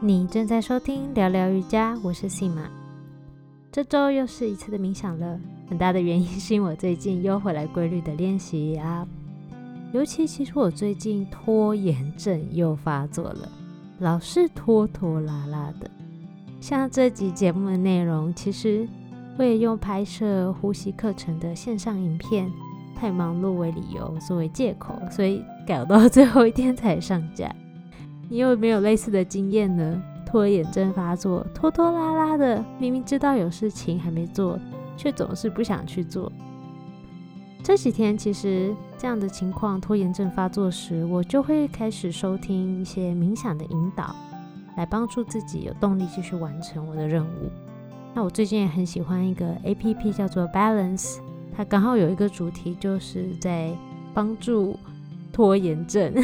[0.00, 2.68] 你正在收听聊聊瑜伽，我是西马。
[3.70, 9.06] 这周又是一次的冥想了，很大的原因是因为我最近又回来规律的练习啊。
[9.92, 13.48] 尤其其实我最近拖延症又发作了，
[14.00, 15.90] 老是拖拖拉拉的。
[16.60, 18.86] 像这集节目的内容，其实
[19.38, 22.50] 我也用拍摄呼吸课程的线上影片
[22.96, 27.54] 太忙碌为理由作为借口，所以搞到最后一天才上架。
[28.28, 30.02] 你有没有类似的经验呢？
[30.26, 34.58] 拖延症发作，拖拖拉拉的，明明知道有事情还没做，
[34.96, 36.32] 却总是不想去做。
[37.62, 44.14] 这几天其实这样的情况，拖延症发作时，我就会开始收听一些冥想的引导，
[44.76, 47.50] 来帮助自己有动力继续完成我的任务。
[48.12, 51.18] 那我最近也很喜欢一个 A P P，叫做 Balance，
[51.56, 53.70] 它刚好有一个主题，就是在
[54.12, 54.76] 帮助。
[55.34, 56.14] 拖延症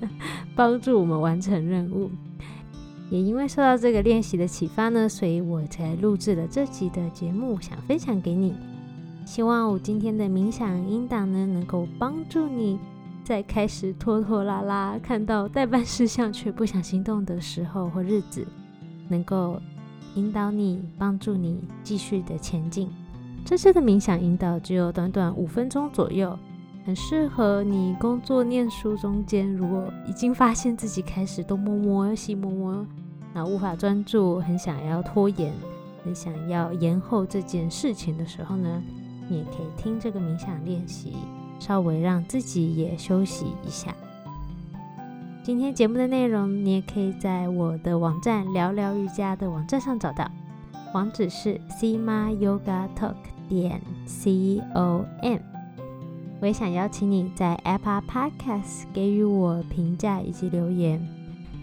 [0.56, 2.10] 帮助我们完成任务，
[3.10, 8.54] 也因为受到这个练习的启发呢，所以我才录制了这集的节目，想分享给你。
[9.26, 12.78] 希望我今天的冥想音档呢，能够帮助你
[13.22, 18.46] 在开始拖拖拉拉、看到待办事项却不想行动的时候或日子，
[19.08, 19.60] 能够
[20.14, 22.88] 引导你、帮助你继续的前进。
[23.44, 26.38] 这次的冥想引导只有短短五分钟左右。
[26.84, 32.86] 很适合你工作、念书中间，如果已经发现自己开始东摸摸、西摸摸，
[33.32, 35.50] 那无法专注，很想要拖延，
[36.04, 38.82] 很想要延后这件事情的时候呢，
[39.30, 41.14] 你也可以听这个冥想练习，
[41.58, 43.94] 稍微让自己也休息一下。
[45.42, 50.30] 今天节目的内容，你也可以在我的网站聊聊瑜伽的网站上找到，
[50.92, 53.14] 网址是 sima yoga talk
[53.48, 55.38] 点 c o m。
[56.44, 61.00] 我也想邀请你在 Apple Podcast 给予我评价以及留言。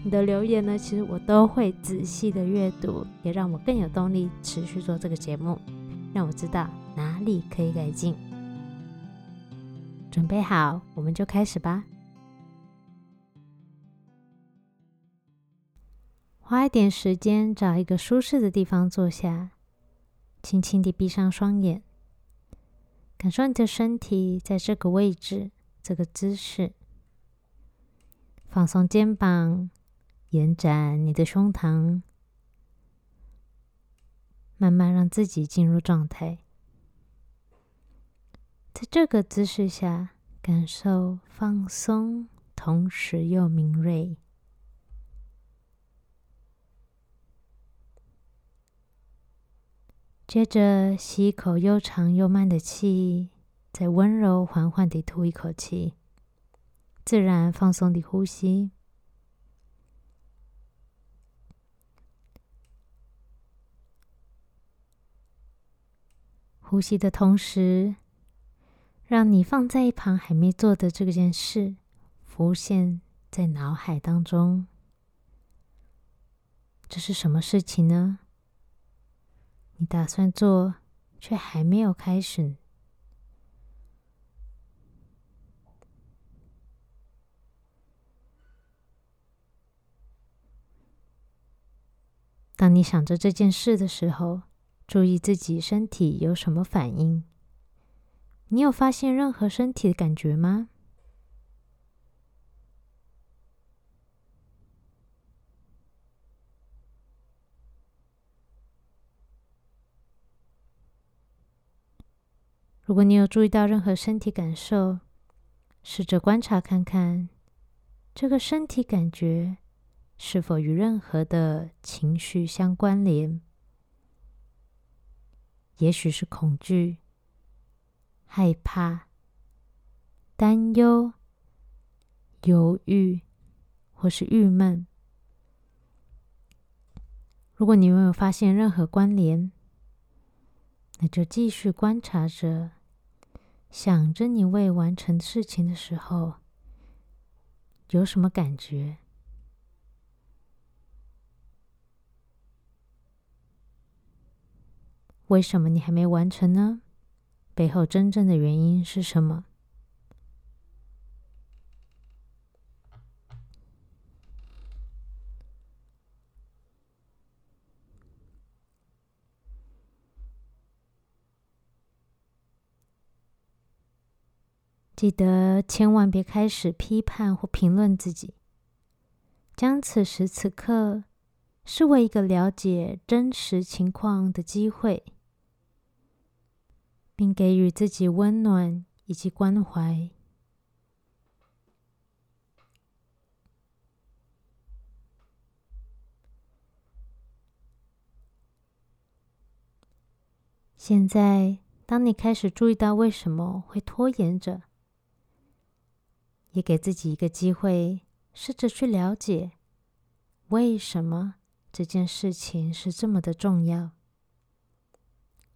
[0.02, 5.56] 你的留言呢，其实我都会仔细的阅读，也让我更有动力持续做这个节目，
[6.12, 8.16] 让我知道哪里可以改进。
[10.10, 11.84] 准备好，我们就开始吧。
[16.40, 19.50] 花一点时间，找一个舒适的地方坐下，
[20.42, 21.84] 轻轻地闭上双眼。
[23.22, 26.72] 感受你的身体在这个位置、这个姿势，
[28.48, 29.70] 放松肩膀，
[30.30, 32.02] 延展你的胸膛，
[34.56, 36.38] 慢慢让自己进入状态。
[38.74, 44.16] 在这个姿势下，感受放松，同时又敏锐。
[50.32, 53.28] 接着吸一口又长又慢的气，
[53.70, 55.92] 再温柔缓缓地吐一口气，
[57.04, 58.70] 自然放松地呼吸。
[66.60, 67.96] 呼吸的同时，
[69.04, 71.76] 让你放在一旁还没做的这件事
[72.24, 74.66] 浮现在脑海当中。
[76.88, 78.20] 这是什么事情呢？
[79.82, 80.76] 你打算做，
[81.18, 82.54] 却还没有开始。
[92.54, 94.42] 当你想着这件事的时候，
[94.86, 97.24] 注意自己身体有什么反应。
[98.50, 100.68] 你有发现任何身体的感觉吗？
[112.92, 114.98] 如果你有注意到任何身体感受，
[115.82, 117.30] 试着观察看看，
[118.14, 119.56] 这个身体感觉
[120.18, 123.40] 是否与任何的情绪相关联？
[125.78, 126.98] 也许是恐惧、
[128.26, 129.06] 害怕、
[130.36, 131.14] 担忧、
[132.42, 133.22] 犹豫，
[133.94, 134.86] 或是郁闷。
[137.54, 139.50] 如果你没有发现任何关联，
[140.98, 142.72] 那就继续观察着，
[143.72, 146.34] 想着你未完成的事情的时候，
[147.88, 148.98] 有什么感觉？
[155.28, 156.82] 为什么你还没完成呢？
[157.54, 159.46] 背后真正的原因是什么？
[175.02, 178.34] 记得千万别开始批判或评论自己，
[179.56, 181.02] 将此时此刻
[181.64, 185.04] 视为一个了解真实情况的机会，
[187.16, 190.08] 并给予自己温暖以及关怀。
[200.76, 204.62] 现在，当你开始注意到为什么会拖延着，
[206.52, 208.00] 也给自己一个机会，
[208.32, 209.52] 试着去了解
[210.48, 211.34] 为什么
[211.72, 213.90] 这件事情是这么的重要。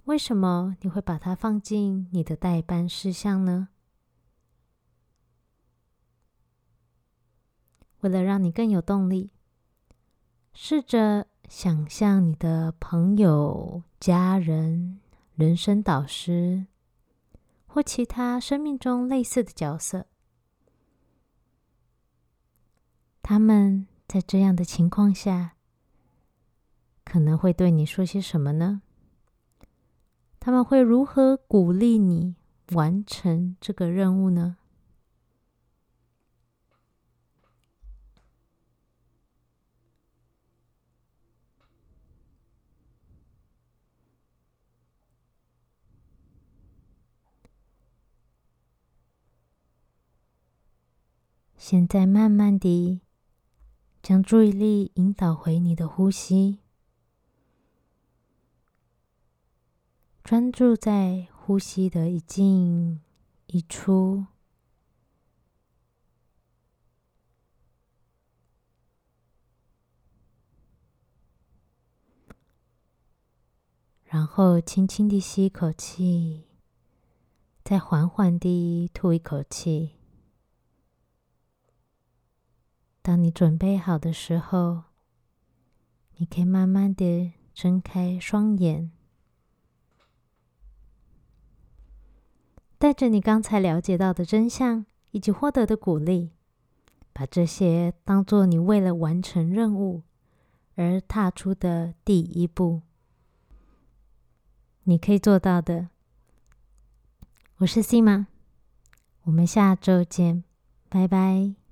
[0.04, 3.69] 为什么你会把它放进你的代办事项呢？
[8.00, 9.31] 为了让你更有动力，
[10.52, 15.00] 试着想象你的朋友、家人。
[15.34, 16.64] 人生导师，
[17.66, 20.06] 或其他生命中类似的角色，
[23.28, 25.56] 他们在这样的情况下，
[27.05, 28.82] 可能会对你说些什么呢？
[30.38, 32.37] 他们会如何鼓励你
[32.70, 34.58] 完成这个任务呢？
[51.56, 53.00] 现在，慢慢地
[54.06, 56.61] 将注意力引导回你的呼吸，
[60.23, 63.00] 专注在呼吸的一进
[63.47, 64.26] 一出，
[74.05, 76.44] 然后轻轻地吸一口气，
[77.64, 79.97] 再缓缓地吐一口气。
[83.06, 84.82] 当你准备好的时候，
[86.17, 88.91] 你可以慢慢的睁开双眼，
[92.79, 96.32] 带着你刚才了解到的真相以及获得的鼓励，
[97.12, 100.03] 把这些当做你为了完成任务
[100.75, 102.82] 而踏出的第一步。
[104.82, 105.91] 你可以做到的。
[107.58, 108.26] 我是 C 吗？
[109.23, 110.43] 我们下周见，
[110.88, 111.66] 拜拜。